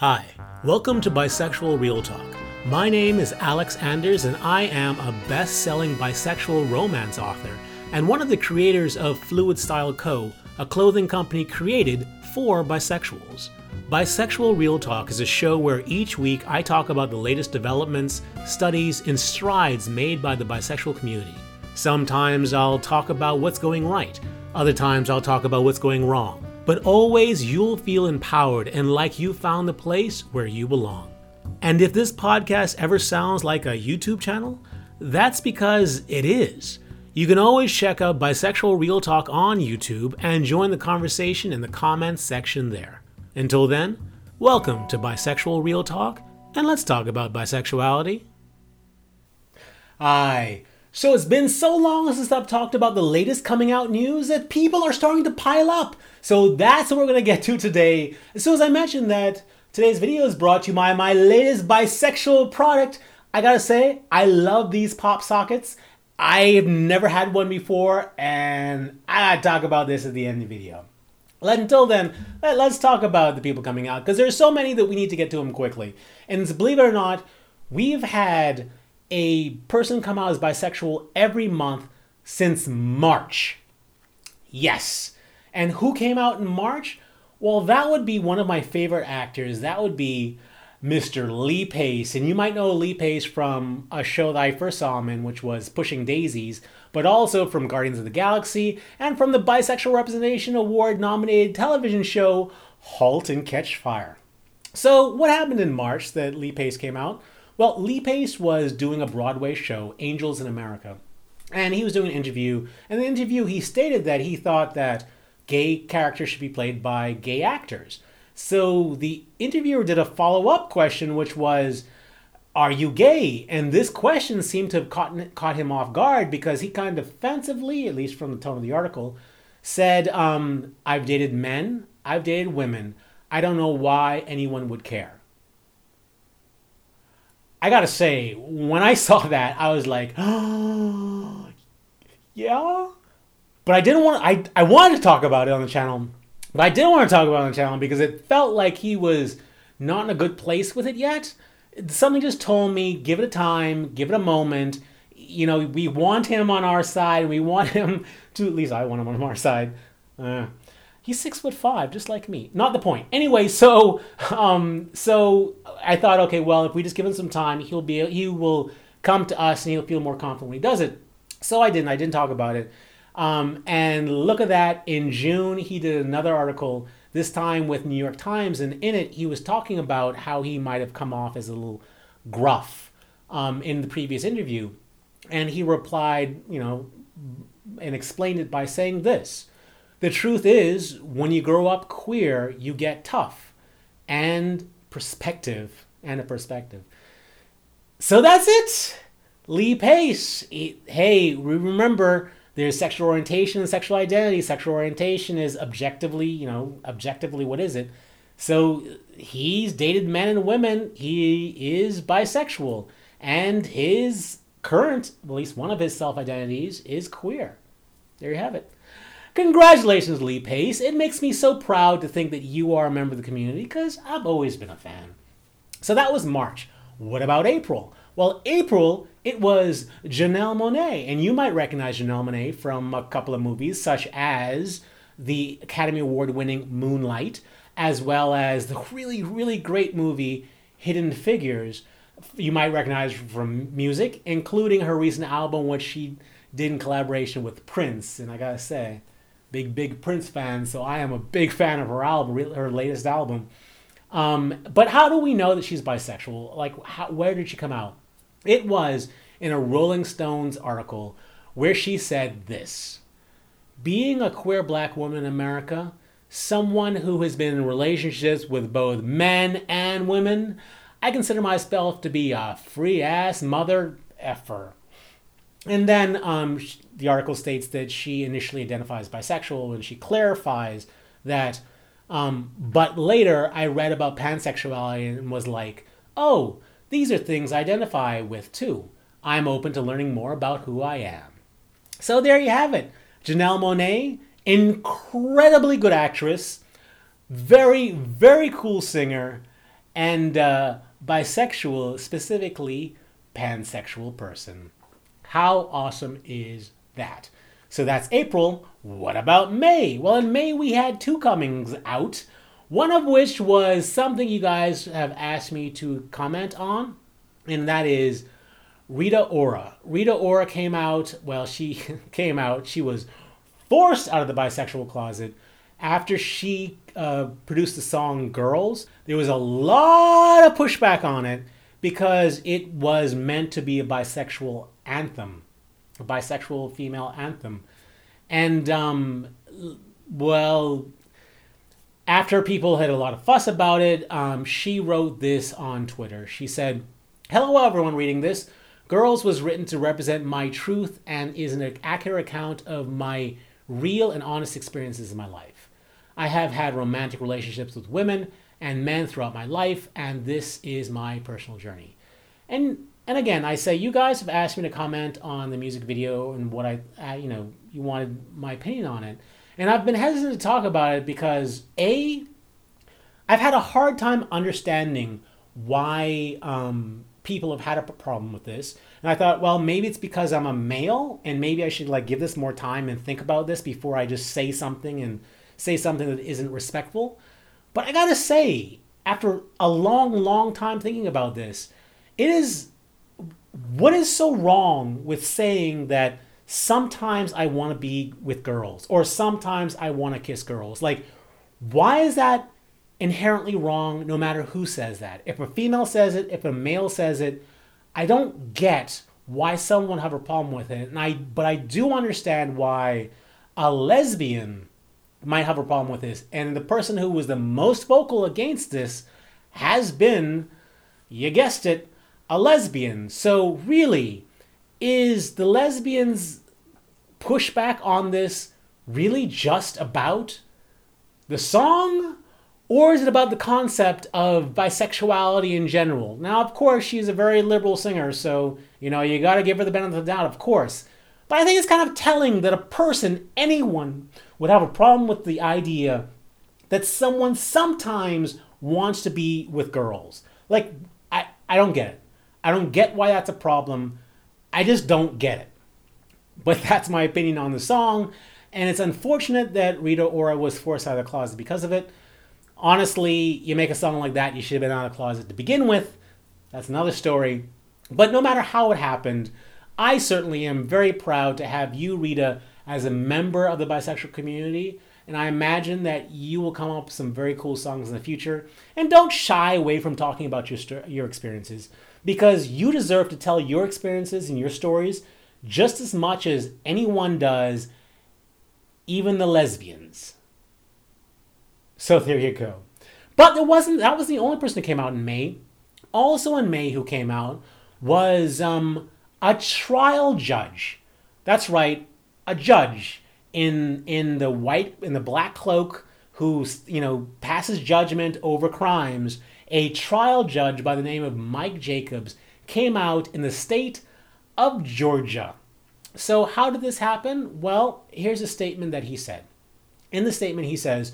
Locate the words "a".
4.98-5.14, 10.58-10.64, 15.20-15.26, 33.66-33.78, 79.10-79.50, 93.90-94.02, 109.02-109.06, 119.98-120.06, 150.10-150.14, 153.24-153.28, 154.14-154.18, 181.48-181.54, 196.20-196.24, 222.86-222.90, 224.68-224.76, 232.92-233.04, 251.12-251.18, 259.52-259.60, 264.20-264.30, 272.32-272.58, 329.28-329.36, 333.80-333.84, 335.98-336.04, 342.90-342.96, 371.78-372.22, 373.54-373.60, 377.78-377.82, 380.46-380.52, 389.58-389.68, 405.40-405.46, 406.44-406.52, 410.12-410.18, 413.56-413.72, 415.58-415.62, 422.28-422.38, 437.08-437.12, 442.52-442.58, 444.60-444.66, 453.30-453.32, 463.70-463.74, 472.84-472.90, 499.22-499.34, 502.26-502.34, 509.48-509.70, 518.22-518.28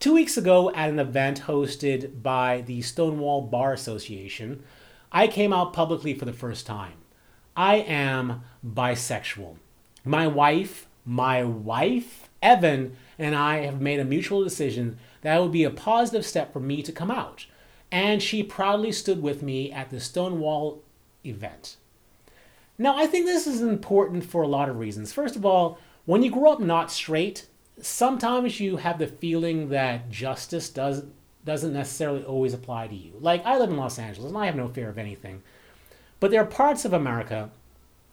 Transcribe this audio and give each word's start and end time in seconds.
Two 0.00 0.14
weeks 0.14 0.36
ago, 0.36 0.70
at 0.74 0.90
an 0.90 1.00
event 1.00 1.42
hosted 1.42 2.22
by 2.22 2.60
the 2.60 2.82
Stonewall 2.82 3.42
Bar 3.42 3.72
Association, 3.72 4.62
I 5.10 5.26
came 5.26 5.52
out 5.52 5.72
publicly 5.72 6.14
for 6.14 6.24
the 6.24 6.32
first 6.32 6.66
time. 6.66 6.92
I 7.58 7.78
am 7.78 8.42
bisexual. 8.64 9.56
My 10.04 10.28
wife, 10.28 10.86
my 11.04 11.42
wife, 11.42 12.30
Evan, 12.40 12.96
and 13.18 13.34
I 13.34 13.62
have 13.64 13.80
made 13.80 13.98
a 13.98 14.04
mutual 14.04 14.44
decision 14.44 14.96
that 15.22 15.36
it 15.36 15.42
would 15.42 15.50
be 15.50 15.64
a 15.64 15.70
positive 15.70 16.24
step 16.24 16.52
for 16.52 16.60
me 16.60 16.84
to 16.84 16.92
come 16.92 17.10
out. 17.10 17.46
And 17.90 18.22
she 18.22 18.44
proudly 18.44 18.92
stood 18.92 19.20
with 19.22 19.42
me 19.42 19.72
at 19.72 19.90
the 19.90 19.98
Stonewall 19.98 20.84
event. 21.26 21.78
Now, 22.78 22.96
I 22.96 23.08
think 23.08 23.26
this 23.26 23.48
is 23.48 23.60
important 23.60 24.22
for 24.22 24.42
a 24.42 24.48
lot 24.48 24.68
of 24.68 24.78
reasons. 24.78 25.12
First 25.12 25.34
of 25.34 25.44
all, 25.44 25.80
when 26.04 26.22
you 26.22 26.30
grow 26.30 26.52
up 26.52 26.60
not 26.60 26.92
straight, 26.92 27.48
sometimes 27.82 28.60
you 28.60 28.76
have 28.76 29.00
the 29.00 29.08
feeling 29.08 29.70
that 29.70 30.10
justice 30.10 30.70
does 30.70 31.06
doesn't 31.44 31.72
necessarily 31.72 32.22
always 32.22 32.54
apply 32.54 32.86
to 32.86 32.94
you. 32.94 33.14
Like 33.18 33.44
I 33.44 33.58
live 33.58 33.70
in 33.70 33.76
Los 33.76 33.98
Angeles 33.98 34.28
and 34.28 34.38
I 34.38 34.46
have 34.46 34.54
no 34.54 34.68
fear 34.68 34.90
of 34.90 34.98
anything. 34.98 35.42
But 36.20 36.30
there 36.30 36.42
are 36.42 36.46
parts 36.46 36.84
of 36.84 36.92
America 36.92 37.50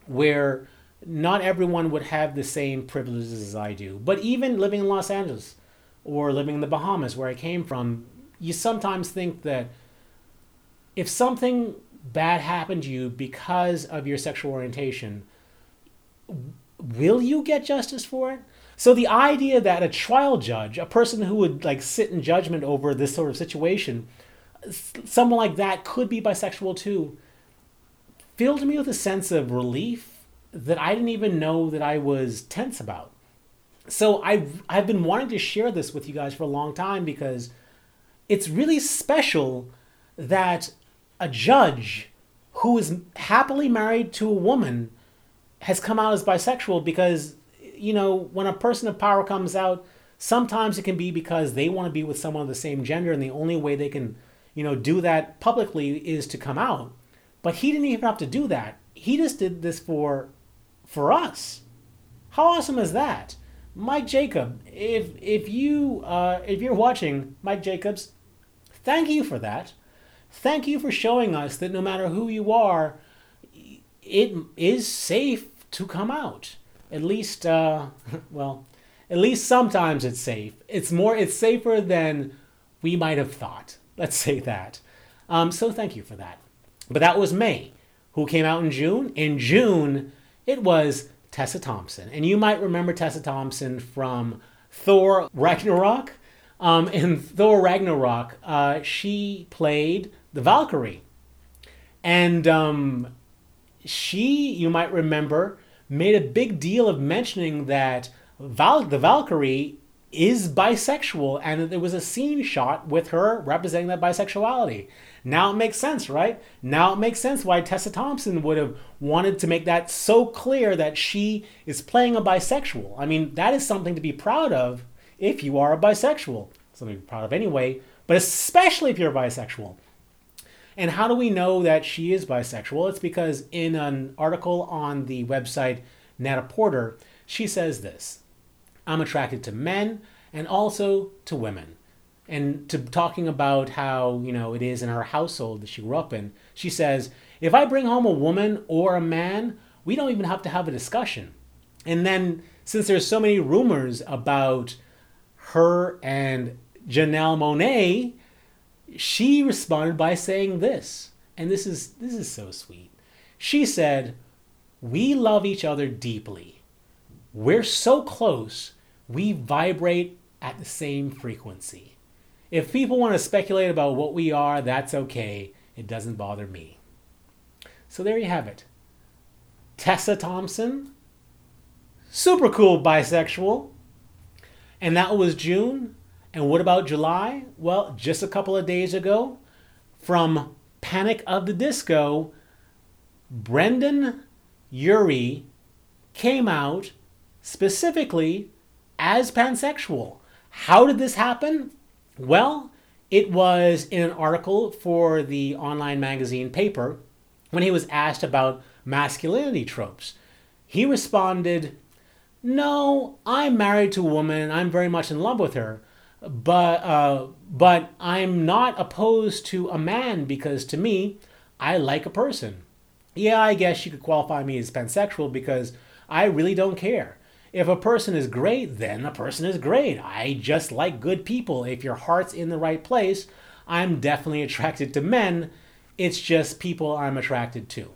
where 0.05 0.67
not 1.05 1.41
everyone 1.41 1.91
would 1.91 2.03
have 2.03 2.35
the 2.35 2.43
same 2.43 2.85
privileges 2.85 3.33
as 3.33 3.55
I 3.55 3.73
do. 3.73 3.99
But 4.03 4.19
even 4.19 4.59
living 4.59 4.81
in 4.81 4.87
Los 4.87 5.09
Angeles 5.09 5.55
or 6.03 6.31
living 6.33 6.55
in 6.55 6.61
the 6.61 6.67
Bahamas 6.67 7.15
where 7.15 7.27
I 7.29 7.33
came 7.33 7.63
from, 7.63 8.05
you 8.39 8.53
sometimes 8.53 9.09
think 9.09 9.41
that 9.43 9.67
if 10.95 11.07
something 11.09 11.75
bad 12.03 12.41
happened 12.41 12.83
to 12.83 12.89
you 12.89 13.09
because 13.09 13.85
of 13.85 14.07
your 14.07 14.17
sexual 14.17 14.51
orientation, 14.51 15.23
will 16.79 17.21
you 17.21 17.43
get 17.43 17.65
justice 17.65 18.05
for 18.05 18.31
it? 18.33 18.39
So 18.77 18.93
the 18.93 19.07
idea 19.07 19.61
that 19.61 19.83
a 19.83 19.89
trial 19.89 20.37
judge, 20.37 20.77
a 20.77 20.85
person 20.85 21.23
who 21.23 21.35
would 21.35 21.63
like 21.63 21.81
sit 21.81 22.09
in 22.11 22.21
judgment 22.21 22.63
over 22.63 22.93
this 22.93 23.15
sort 23.15 23.29
of 23.29 23.37
situation, 23.37 24.07
someone 25.05 25.37
like 25.37 25.55
that 25.55 25.85
could 25.85 26.09
be 26.09 26.21
bisexual 26.21 26.75
too, 26.75 27.17
filled 28.35 28.65
me 28.65 28.77
with 28.77 28.87
a 28.87 28.93
sense 28.93 29.31
of 29.31 29.51
relief 29.51 30.25
that 30.51 30.79
I 30.79 30.93
didn't 30.93 31.09
even 31.09 31.39
know 31.39 31.69
that 31.69 31.81
I 31.81 31.97
was 31.97 32.41
tense 32.43 32.79
about. 32.79 33.11
So 33.87 34.21
I've 34.23 34.63
I've 34.67 34.87
been 34.87 35.03
wanting 35.03 35.29
to 35.29 35.37
share 35.37 35.71
this 35.71 35.93
with 35.93 36.07
you 36.07 36.13
guys 36.13 36.33
for 36.33 36.43
a 36.43 36.47
long 36.47 36.73
time 36.73 37.05
because 37.05 37.51
it's 38.27 38.49
really 38.49 38.79
special 38.79 39.69
that 40.17 40.73
a 41.19 41.27
judge 41.27 42.09
who 42.53 42.77
is 42.77 42.97
happily 43.15 43.69
married 43.69 44.11
to 44.13 44.29
a 44.29 44.33
woman 44.33 44.89
has 45.59 45.79
come 45.79 45.99
out 45.99 46.13
as 46.13 46.23
bisexual 46.23 46.83
because 46.83 47.35
you 47.61 47.93
know 47.93 48.15
when 48.15 48.47
a 48.47 48.53
person 48.53 48.87
of 48.87 48.97
power 48.97 49.23
comes 49.23 49.55
out 49.55 49.85
sometimes 50.17 50.77
it 50.77 50.83
can 50.83 50.95
be 50.95 51.11
because 51.11 51.53
they 51.53 51.69
want 51.69 51.85
to 51.85 51.91
be 51.91 52.03
with 52.03 52.17
someone 52.17 52.43
of 52.43 52.47
the 52.47 52.55
same 52.55 52.83
gender 52.83 53.11
and 53.11 53.21
the 53.21 53.29
only 53.29 53.55
way 53.55 53.75
they 53.75 53.89
can 53.89 54.15
you 54.53 54.63
know 54.63 54.75
do 54.75 55.01
that 55.01 55.39
publicly 55.39 55.97
is 55.97 56.25
to 56.25 56.37
come 56.37 56.57
out 56.57 56.93
but 57.45 57.57
he 57.57 57.71
didn't 57.71 57.85
even 57.85 58.03
have 58.03 58.17
to 58.17 58.25
do 58.25 58.47
that. 58.47 58.79
He 58.95 59.17
just 59.17 59.37
did 59.37 59.61
this 59.61 59.79
for 59.79 60.29
for 60.83 61.13
us. 61.13 61.61
How 62.31 62.45
awesome 62.45 62.79
is 62.79 62.91
that? 62.93 63.35
Mike 63.75 64.07
jacob 64.07 64.61
if 64.65 65.11
if 65.21 65.47
you 65.47 66.01
uh, 66.03 66.41
if 66.47 66.59
you're 66.59 66.73
watching 66.73 67.35
mike 67.43 67.61
jacobs 67.61 68.13
thank 68.83 69.09
you 69.09 69.23
for 69.23 69.37
that. 69.37 69.73
Thank 70.31 70.65
you 70.65 70.79
for 70.79 70.89
showing 70.89 71.35
us 71.35 71.55
that 71.57 71.71
no 71.71 71.83
matter 71.83 72.07
who 72.07 72.29
you 72.29 72.51
are 72.51 72.95
it 74.01 74.35
is 74.57 74.87
safe 74.87 75.45
to 75.69 75.85
come 75.85 76.09
out. 76.09 76.55
At 76.91 77.03
least 77.03 77.45
uh, 77.45 77.89
well 78.31 78.65
at 79.07 79.19
least 79.19 79.45
sometimes 79.45 80.03
it's 80.03 80.19
safe. 80.19 80.55
It's 80.67 80.91
more 80.91 81.15
it's 81.15 81.35
safer 81.35 81.79
than 81.79 82.35
we 82.81 82.95
might 82.95 83.19
have 83.19 83.35
thought. 83.35 83.77
Let's 83.97 84.17
say 84.17 84.39
that. 84.39 84.79
Um, 85.29 85.51
so 85.51 85.71
thank 85.71 85.95
you 85.95 86.01
for 86.01 86.15
that 86.15 86.39
but 86.89 86.99
that 86.99 87.19
was 87.19 87.33
may 87.33 87.73
who 88.13 88.25
came 88.25 88.45
out 88.45 88.63
in 88.63 88.71
june. 88.71 89.11
In 89.15 89.37
june 89.37 90.11
it 90.45 90.63
was 90.63 91.09
tessa 91.31 91.59
thompson. 91.59 92.09
And 92.09 92.25
you 92.25 92.37
might 92.37 92.61
remember 92.61 92.93
tessa 92.93 93.21
thompson 93.21 93.79
from 93.79 94.41
thor 94.71 95.29
ragnarok. 95.33 96.13
Um, 96.59 96.87
in 96.89 97.19
thor 97.19 97.61
ragnarok 97.61 98.37
uh, 98.43 98.81
she 98.81 99.47
played 99.49 100.11
the 100.33 100.41
valkyrie. 100.41 101.01
And 102.03 102.47
um, 102.47 103.15
she 103.83 104.51
you 104.51 104.69
might 104.69 104.91
remember 104.91 105.57
made 105.89 106.15
a 106.15 106.27
big 106.27 106.59
deal 106.59 106.87
of 106.87 106.99
mentioning 106.99 107.65
that 107.65 108.09
Val- 108.39 108.83
the 108.83 108.99
Valkyrie 108.99 109.77
is 110.15 110.47
bisexual 110.47 111.41
and 111.43 111.69
there 111.69 111.79
was 111.79 111.93
a 111.93 112.01
scene 112.01 112.43
shot 112.43 112.87
with 112.87 113.09
her 113.09 113.39
representing 113.41 113.87
that 113.87 114.01
bisexuality. 114.01 114.87
Now 115.23 115.51
it 115.51 115.55
makes 115.55 115.77
sense, 115.77 116.09
right? 116.09 116.41
Now 116.61 116.93
it 116.93 116.99
makes 116.99 117.19
sense 117.19 117.43
why 117.43 117.61
Tessa 117.61 117.89
Thompson 117.91 118.41
would 118.43 118.57
have 118.57 118.77
wanted 118.99 119.39
to 119.39 119.47
make 119.47 119.65
that 119.65 119.89
so 119.89 120.25
clear 120.25 120.75
that 120.75 120.97
she 120.97 121.45
is 121.65 121.81
playing 121.81 122.15
a 122.15 122.21
bisexual. 122.21 122.95
I 122.97 123.05
mean, 123.05 123.33
that 123.35 123.53
is 123.53 123.65
something 123.65 123.95
to 123.95 124.01
be 124.01 124.13
proud 124.13 124.53
of 124.53 124.83
if 125.17 125.43
you 125.43 125.57
are 125.57 125.73
a 125.73 125.77
bisexual. 125.77 126.49
Something 126.73 126.97
to 126.97 127.01
be 127.01 127.07
proud 127.07 127.23
of 127.23 127.33
anyway, 127.33 127.81
but 128.07 128.17
especially 128.17 128.91
if 128.91 128.99
you're 128.99 129.11
bisexual. 129.11 129.75
And 130.77 130.91
how 130.91 131.07
do 131.07 131.15
we 131.15 131.29
know 131.29 131.63
that 131.63 131.85
she 131.85 132.13
is 132.13 132.25
bisexual? 132.25 132.89
It's 132.89 132.99
because 132.99 133.45
in 133.51 133.75
an 133.75 134.13
article 134.17 134.63
on 134.63 135.05
the 135.05 135.23
website 135.25 135.79
Net-a-Porter, 136.19 136.97
she 137.25 137.47
says 137.47 137.81
this 137.81 138.19
I'm 138.87 139.01
attracted 139.01 139.43
to 139.43 139.51
men 139.51 140.01
and 140.33 140.47
also 140.47 141.11
to 141.25 141.35
women. 141.35 141.77
And 142.27 142.67
to 142.69 142.79
talking 142.79 143.27
about 143.27 143.69
how, 143.69 144.21
you 144.23 144.31
know, 144.31 144.53
it 144.53 144.61
is 144.61 144.81
in 144.81 144.89
her 144.89 145.03
household 145.03 145.61
that 145.61 145.69
she 145.69 145.81
grew 145.81 145.95
up 145.95 146.11
in, 146.11 146.33
she 146.53 146.69
says, 146.69 147.11
if 147.39 147.53
I 147.53 147.65
bring 147.65 147.85
home 147.85 148.05
a 148.05 148.11
woman 148.11 148.63
or 148.67 148.95
a 148.95 149.01
man, 149.01 149.59
we 149.83 149.95
don't 149.95 150.11
even 150.11 150.25
have 150.25 150.41
to 150.43 150.49
have 150.49 150.67
a 150.67 150.71
discussion. 150.71 151.33
And 151.85 152.05
then, 152.05 152.41
since 152.63 152.87
there's 152.87 153.05
so 153.05 153.19
many 153.19 153.39
rumors 153.39 154.01
about 154.07 154.75
her 155.35 155.99
and 156.01 156.57
Janelle 156.87 157.37
Monáe, 157.37 158.13
she 158.97 159.43
responded 159.43 159.97
by 159.97 160.15
saying 160.15 160.59
this. 160.59 161.11
And 161.37 161.51
this 161.51 161.67
is 161.67 161.89
this 161.93 162.13
is 162.13 162.31
so 162.31 162.51
sweet. 162.51 162.89
She 163.37 163.65
said, 163.65 164.15
"We 164.81 165.13
love 165.13 165.45
each 165.45 165.65
other 165.65 165.87
deeply. 165.87 166.61
We're 167.33 167.63
so 167.63 168.01
close, 168.01 168.71
we 169.07 169.31
vibrate 169.33 170.17
at 170.41 170.57
the 170.59 170.65
same 170.65 171.11
frequency. 171.11 171.95
If 172.51 172.71
people 172.71 172.99
want 172.99 173.13
to 173.13 173.19
speculate 173.19 173.69
about 173.69 173.95
what 173.95 174.13
we 174.13 174.31
are, 174.31 174.61
that's 174.61 174.93
okay. 174.93 175.51
It 175.75 175.87
doesn't 175.87 176.15
bother 176.15 176.47
me." 176.47 176.77
So 177.89 178.03
there 178.03 178.17
you 178.17 178.25
have 178.25 178.47
it. 178.47 178.65
Tessa 179.77 180.15
Thompson, 180.15 180.93
super 182.09 182.49
cool 182.49 182.81
bisexual. 182.81 183.69
And 184.81 184.95
that 184.95 185.17
was 185.17 185.35
June. 185.35 185.95
And 186.33 186.49
what 186.49 186.61
about 186.61 186.87
July? 186.87 187.45
Well, 187.57 187.93
just 187.97 188.21
a 188.21 188.27
couple 188.27 188.57
of 188.57 188.65
days 188.65 188.93
ago, 188.93 189.37
from 189.99 190.55
Panic 190.81 191.23
at 191.25 191.45
the 191.45 191.53
Disco, 191.53 192.33
Brendon 193.31 194.23
Urie 194.69 195.45
came 196.13 196.47
out 196.47 196.91
specifically 197.41 198.49
as 199.05 199.31
pansexual. 199.31 200.17
How 200.49 200.87
did 200.87 200.97
this 200.97 201.13
happen? 201.13 201.69
Well, 202.17 202.71
it 203.11 203.31
was 203.31 203.85
in 203.85 204.01
an 204.01 204.11
article 204.11 204.71
for 204.71 205.21
the 205.21 205.55
online 205.55 205.99
magazine 205.99 206.49
paper 206.49 206.97
when 207.51 207.61
he 207.61 207.69
was 207.69 207.85
asked 207.91 208.23
about 208.23 208.63
masculinity 208.83 209.63
tropes. 209.63 210.15
He 210.65 210.85
responded, 210.85 211.77
No, 212.41 213.19
I'm 213.27 213.55
married 213.55 213.91
to 213.91 214.01
a 214.01 214.11
woman. 214.11 214.49
I'm 214.49 214.71
very 214.71 214.89
much 214.89 215.11
in 215.11 215.19
love 215.19 215.39
with 215.39 215.53
her 215.53 215.81
but 216.27 216.83
uh, 216.83 217.27
but 217.47 217.91
I'm 217.99 218.47
not 218.47 218.79
opposed 218.79 219.45
to 219.47 219.69
a 219.69 219.77
man 219.77 220.25
because 220.25 220.65
to 220.65 220.77
me, 220.77 221.17
I 221.59 221.77
like 221.77 222.07
a 222.07 222.09
person. 222.09 222.63
Yeah, 223.13 223.39
I 223.39 223.53
guess 223.53 223.85
you 223.85 223.91
could 223.91 224.01
qualify 224.01 224.43
me 224.43 224.57
as 224.57 224.71
pansexual 224.71 225.31
because 225.31 225.73
I 226.09 226.25
really 226.25 226.55
don't 226.55 226.77
care. 226.77 227.17
If 227.55 227.69
a 227.69 227.77
person 227.77 228.15
is 228.15 228.27
great, 228.27 228.79
then 228.79 229.05
a 229.05 229.11
person 229.11 229.45
is 229.45 229.57
great. 229.57 229.97
I 229.97 230.37
just 230.41 230.73
like 230.73 230.99
good 230.99 231.23
people. 231.23 231.63
If 231.63 231.85
your 231.85 231.95
heart's 231.95 232.33
in 232.33 232.49
the 232.49 232.57
right 232.57 232.83
place, 232.83 233.27
I'm 233.65 234.01
definitely 234.01 234.41
attracted 234.41 234.93
to 234.93 234.99
men. 234.99 235.51
It's 235.97 236.19
just 236.19 236.59
people 236.59 236.97
I'm 236.97 237.17
attracted 237.17 237.69
to. 237.69 237.91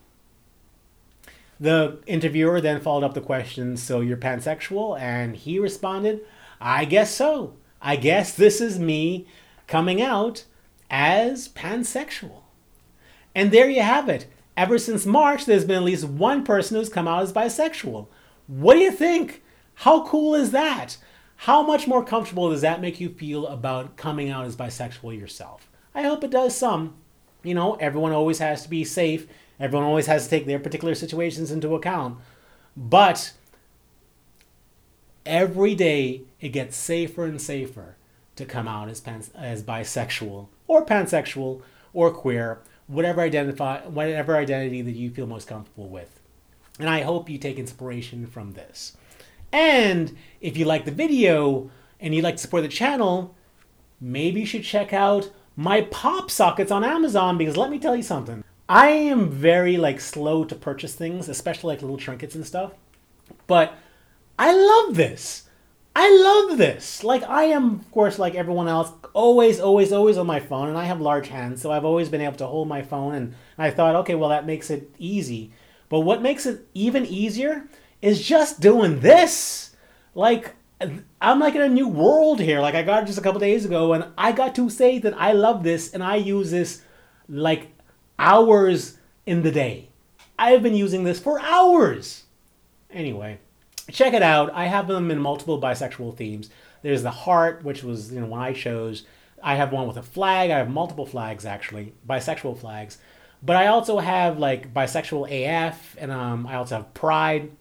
The 1.59 1.99
interviewer 2.07 2.61
then 2.61 2.79
followed 2.79 3.03
up 3.03 3.13
the 3.13 3.19
question, 3.19 3.75
So 3.75 3.99
you're 3.99 4.15
pansexual? 4.15 4.97
And 4.97 5.35
he 5.35 5.59
responded, 5.59 6.21
I 6.61 6.85
guess 6.85 7.13
so. 7.13 7.55
I 7.81 7.97
guess 7.97 8.33
this 8.33 8.61
is 8.61 8.79
me 8.79 9.27
coming 9.67 10.01
out 10.01 10.45
as 10.89 11.49
pansexual. 11.49 12.43
And 13.35 13.51
there 13.51 13.69
you 13.69 13.81
have 13.81 14.07
it. 14.07 14.27
Ever 14.55 14.77
since 14.77 15.05
March, 15.05 15.43
there's 15.43 15.65
been 15.65 15.75
at 15.75 15.83
least 15.83 16.05
one 16.05 16.45
person 16.45 16.77
who's 16.77 16.87
come 16.87 17.09
out 17.09 17.23
as 17.23 17.33
bisexual. 17.33 18.07
What 18.47 18.75
do 18.75 18.79
you 18.79 18.91
think? 18.93 19.41
How 19.83 20.05
cool 20.05 20.35
is 20.35 20.51
that? 20.51 20.97
How 21.37 21.61
much 21.61 21.87
more 21.87 22.03
comfortable 22.03 22.49
does 22.49 22.59
that 22.59 22.81
make 22.81 22.99
you 22.99 23.07
feel 23.07 23.47
about 23.47 23.95
coming 23.95 24.29
out 24.29 24.43
as 24.43 24.57
bisexual 24.57 25.17
yourself? 25.17 25.69
I 25.95 26.01
hope 26.01 26.21
it 26.21 26.31
does 26.31 26.53
some. 26.53 26.95
You 27.43 27.53
know, 27.53 27.75
everyone 27.75 28.11
always 28.11 28.39
has 28.39 28.61
to 28.63 28.69
be 28.69 28.83
safe, 28.83 29.25
everyone 29.57 29.87
always 29.87 30.07
has 30.07 30.25
to 30.25 30.29
take 30.29 30.45
their 30.45 30.59
particular 30.59 30.95
situations 30.95 31.49
into 31.49 31.75
account. 31.75 32.17
But 32.75 33.31
every 35.25 35.75
day 35.75 36.23
it 36.41 36.49
gets 36.49 36.75
safer 36.75 37.23
and 37.23 37.41
safer 37.41 37.95
to 38.35 38.43
come 38.43 38.67
out 38.67 38.89
as 38.89 38.99
pans- 38.99 39.31
as 39.33 39.63
bisexual 39.63 40.47
or 40.67 40.85
pansexual 40.85 41.61
or 41.93 42.11
queer, 42.11 42.59
whatever 42.87 43.21
identify 43.21 43.79
whatever 43.87 44.35
identity 44.35 44.81
that 44.81 44.97
you 44.97 45.09
feel 45.09 45.25
most 45.25 45.47
comfortable 45.47 45.87
with. 45.87 46.19
And 46.79 46.89
I 46.89 47.03
hope 47.03 47.29
you 47.29 47.37
take 47.37 47.57
inspiration 47.57 48.27
from 48.27 48.51
this. 48.55 48.97
And 49.51 50.15
if 50.41 50.57
you 50.57 50.65
like 50.65 50.85
the 50.85 50.91
video 50.91 51.69
and 51.99 52.13
you'd 52.13 52.23
like 52.23 52.35
to 52.35 52.41
support 52.41 52.63
the 52.63 52.69
channel, 52.69 53.35
maybe 53.99 54.41
you 54.41 54.45
should 54.45 54.63
check 54.63 54.93
out 54.93 55.31
my 55.55 55.81
pop 55.81 56.31
sockets 56.31 56.71
on 56.71 56.83
Amazon 56.83 57.37
because 57.37 57.57
let 57.57 57.69
me 57.69 57.79
tell 57.79 57.95
you 57.95 58.03
something. 58.03 58.43
I 58.67 58.89
am 58.89 59.29
very 59.29 59.77
like 59.77 59.99
slow 59.99 60.45
to 60.45 60.55
purchase 60.55 60.93
things, 60.95 61.27
especially 61.27 61.73
like 61.73 61.81
little 61.81 61.97
trinkets 61.97 62.35
and 62.35 62.45
stuff. 62.45 62.73
But 63.47 63.73
I 64.37 64.53
love 64.53 64.95
this. 64.95 65.49
I 65.95 66.47
love 66.47 66.57
this. 66.57 67.03
Like 67.03 67.23
I 67.23 67.45
am, 67.45 67.79
of 67.79 67.91
course, 67.91 68.19
like 68.19 68.35
everyone 68.35 68.67
else, 68.67 68.91
always, 69.13 69.59
always, 69.59 69.91
always 69.91 70.17
on 70.17 70.27
my 70.27 70.39
phone, 70.39 70.69
and 70.69 70.77
I 70.77 70.85
have 70.85 71.01
large 71.01 71.27
hands, 71.27 71.61
so 71.61 71.71
I've 71.71 71.83
always 71.83 72.09
been 72.09 72.21
able 72.21 72.37
to 72.37 72.47
hold 72.47 72.67
my 72.67 72.81
phone. 72.81 73.15
And 73.15 73.35
I 73.57 73.71
thought, 73.71 73.95
okay, 73.97 74.15
well, 74.15 74.29
that 74.29 74.45
makes 74.45 74.69
it 74.69 74.89
easy. 74.97 75.51
But 75.89 76.01
what 76.01 76.21
makes 76.21 76.45
it 76.45 76.67
even 76.73 77.05
easier 77.05 77.67
is 78.01 78.21
just 78.21 78.59
doing 78.59 78.99
this. 79.01 79.75
Like 80.15 80.55
I'm 81.21 81.39
like 81.39 81.55
in 81.55 81.61
a 81.61 81.69
new 81.69 81.87
world 81.87 82.39
here. 82.39 82.61
Like 82.61 82.75
I 82.75 82.83
got 82.83 83.03
it 83.03 83.07
just 83.07 83.19
a 83.19 83.21
couple 83.21 83.39
days 83.39 83.65
ago, 83.65 83.93
and 83.93 84.05
I 84.17 84.31
got 84.31 84.55
to 84.55 84.69
say 84.69 84.99
that 84.99 85.19
I 85.19 85.33
love 85.33 85.63
this, 85.63 85.93
and 85.93 86.03
I 86.03 86.15
use 86.15 86.51
this 86.51 86.81
like 87.27 87.71
hours 88.17 88.97
in 89.25 89.43
the 89.43 89.51
day. 89.51 89.89
I've 90.37 90.63
been 90.63 90.75
using 90.75 91.03
this 91.03 91.19
for 91.19 91.39
hours. 91.39 92.23
Anyway 92.91 93.39
check 93.91 94.13
it 94.13 94.21
out. 94.21 94.51
I 94.53 94.65
have 94.65 94.87
them 94.87 95.11
in 95.11 95.19
multiple 95.19 95.59
bisexual 95.61 96.15
themes. 96.15 96.49
There's 96.81 97.03
the 97.03 97.11
heart, 97.11 97.63
which 97.63 97.83
was 97.83 98.11
you 98.11 98.19
know 98.19 98.27
one 98.27 98.41
I 98.41 98.53
chose. 98.53 99.05
I 99.41 99.55
have 99.55 99.71
one 99.71 99.87
with 99.87 99.97
a 99.97 100.03
flag. 100.03 100.51
I 100.51 100.57
have 100.57 100.69
multiple 100.69 101.05
flags 101.05 101.45
actually, 101.45 101.93
bisexual 102.07 102.59
flags. 102.59 102.97
But 103.41 103.55
I 103.55 103.67
also 103.67 103.99
have 103.99 104.37
like 104.37 104.73
bisexual 104.73 105.29
AF, 105.29 105.95
and 105.99 106.11
um, 106.11 106.47
I 106.47 106.55
also 106.55 106.77
have 106.77 106.93
Pride, 106.93 107.51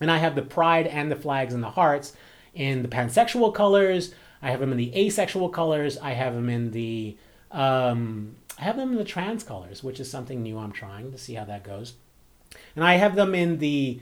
and 0.00 0.10
I 0.10 0.18
have 0.18 0.34
the 0.34 0.42
Pride 0.42 0.86
and 0.86 1.10
the 1.10 1.16
flags 1.16 1.54
and 1.54 1.62
the 1.62 1.70
hearts 1.70 2.14
in 2.54 2.82
the 2.82 2.88
pansexual 2.88 3.54
colors. 3.54 4.14
I 4.42 4.50
have 4.50 4.60
them 4.60 4.72
in 4.72 4.78
the 4.78 4.94
asexual 4.96 5.48
colors. 5.48 5.98
I 5.98 6.12
have 6.12 6.34
them 6.34 6.48
in 6.48 6.70
the 6.70 7.16
um, 7.50 8.36
I 8.58 8.64
have 8.64 8.76
them 8.76 8.92
in 8.92 8.98
the 8.98 9.04
trans 9.04 9.44
colors, 9.44 9.82
which 9.82 10.00
is 10.00 10.10
something 10.10 10.42
new 10.42 10.58
I'm 10.58 10.72
trying 10.72 11.12
to 11.12 11.18
see 11.18 11.34
how 11.34 11.44
that 11.44 11.64
goes. 11.64 11.94
And 12.74 12.84
I 12.84 12.94
have 12.96 13.14
them 13.14 13.34
in 13.34 13.58
the 13.58 14.00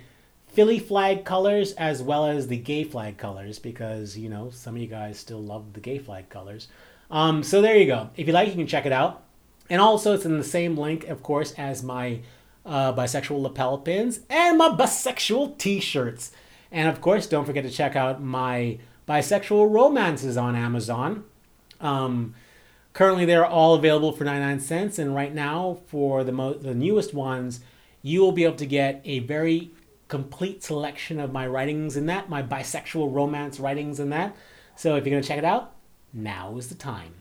Philly 0.49 0.79
flag 0.79 1.25
colors 1.25 1.73
as 1.73 2.03
well 2.03 2.27
as 2.27 2.49
the 2.49 2.57
gay 2.57 2.85
flag 2.85 3.19
colors 3.19 3.59
because, 3.59 4.17
you 4.17 4.31
know, 4.31 4.51
some 4.51 4.75
of 4.75 4.81
you 4.81 4.89
guys 4.89 5.19
still 5.19 5.43
love 5.43 5.75
the 5.75 5.81
gay 5.81 5.99
flag 5.99 6.29
colors. 6.31 6.69
Um, 7.11 7.43
so 7.43 7.61
there 7.61 7.77
you 7.77 7.87
go. 7.87 8.11
If 8.17 8.27
you 8.27 8.33
like, 8.33 8.49
you 8.49 8.55
can 8.55 8.67
check 8.67 8.87
it 8.87 8.93
out. 8.93 9.23
And 9.69 9.81
also, 9.81 10.15
it's 10.15 10.25
in 10.25 10.39
the 10.39 10.45
same 10.45 10.77
link, 10.77 11.09
of 11.09 11.23
course, 11.23 11.53
as 11.59 11.83
my 11.83 12.21
uh, 12.67 12.93
bisexual 12.93 13.41
lapel 13.41 13.79
pins 13.79 14.21
and 14.29 14.59
my 14.59 14.69
bisexual 14.69 15.57
t 15.59 15.81
shirts. 15.81 16.33
And 16.71 16.89
of 16.89 17.01
course, 17.01 17.27
don't 17.27 17.47
forget 17.47 17.65
to 17.65 17.71
check 17.71 17.97
out 17.97 18.23
my 18.23 18.79
bisexual 19.09 19.73
romances 19.73 20.37
on 20.37 20.57
Amazon. 20.57 21.25
Um, 21.81 22.35
currently, 22.93 23.25
they're 23.25 23.47
all 23.47 23.75
available 23.75 24.13
for 24.13 24.25
99 24.25 24.61
cents. 24.61 24.99
And 24.99 25.15
right 25.15 25.33
now, 25.33 25.79
for 25.87 26.25
the, 26.25 26.33
mo- 26.33 26.55
the 26.55 26.75
newest 26.75 27.15
ones, 27.15 27.61
you 28.03 28.21
will 28.21 28.33
be 28.33 28.45
able 28.45 28.57
to 28.57 28.67
get 28.67 29.01
a 29.05 29.21
very 29.21 29.71
complete 30.09 30.63
selection 30.63 31.19
of 31.19 31.33
my 31.33 31.47
writings 31.47 31.97
in 31.97 32.07
that, 32.07 32.29
my 32.29 32.43
bisexual 32.43 33.13
romance 33.13 33.59
writings 33.59 33.99
in 34.01 34.11
that. 34.11 34.37
So 34.77 34.97
if 34.97 35.05
you're 35.05 35.13
going 35.13 35.23
to 35.23 35.29
check 35.29 35.39
it 35.39 35.45
out, 35.45 35.75
now 36.13 36.57
is 36.57 36.69
the 36.69 36.75
time. 36.75 37.15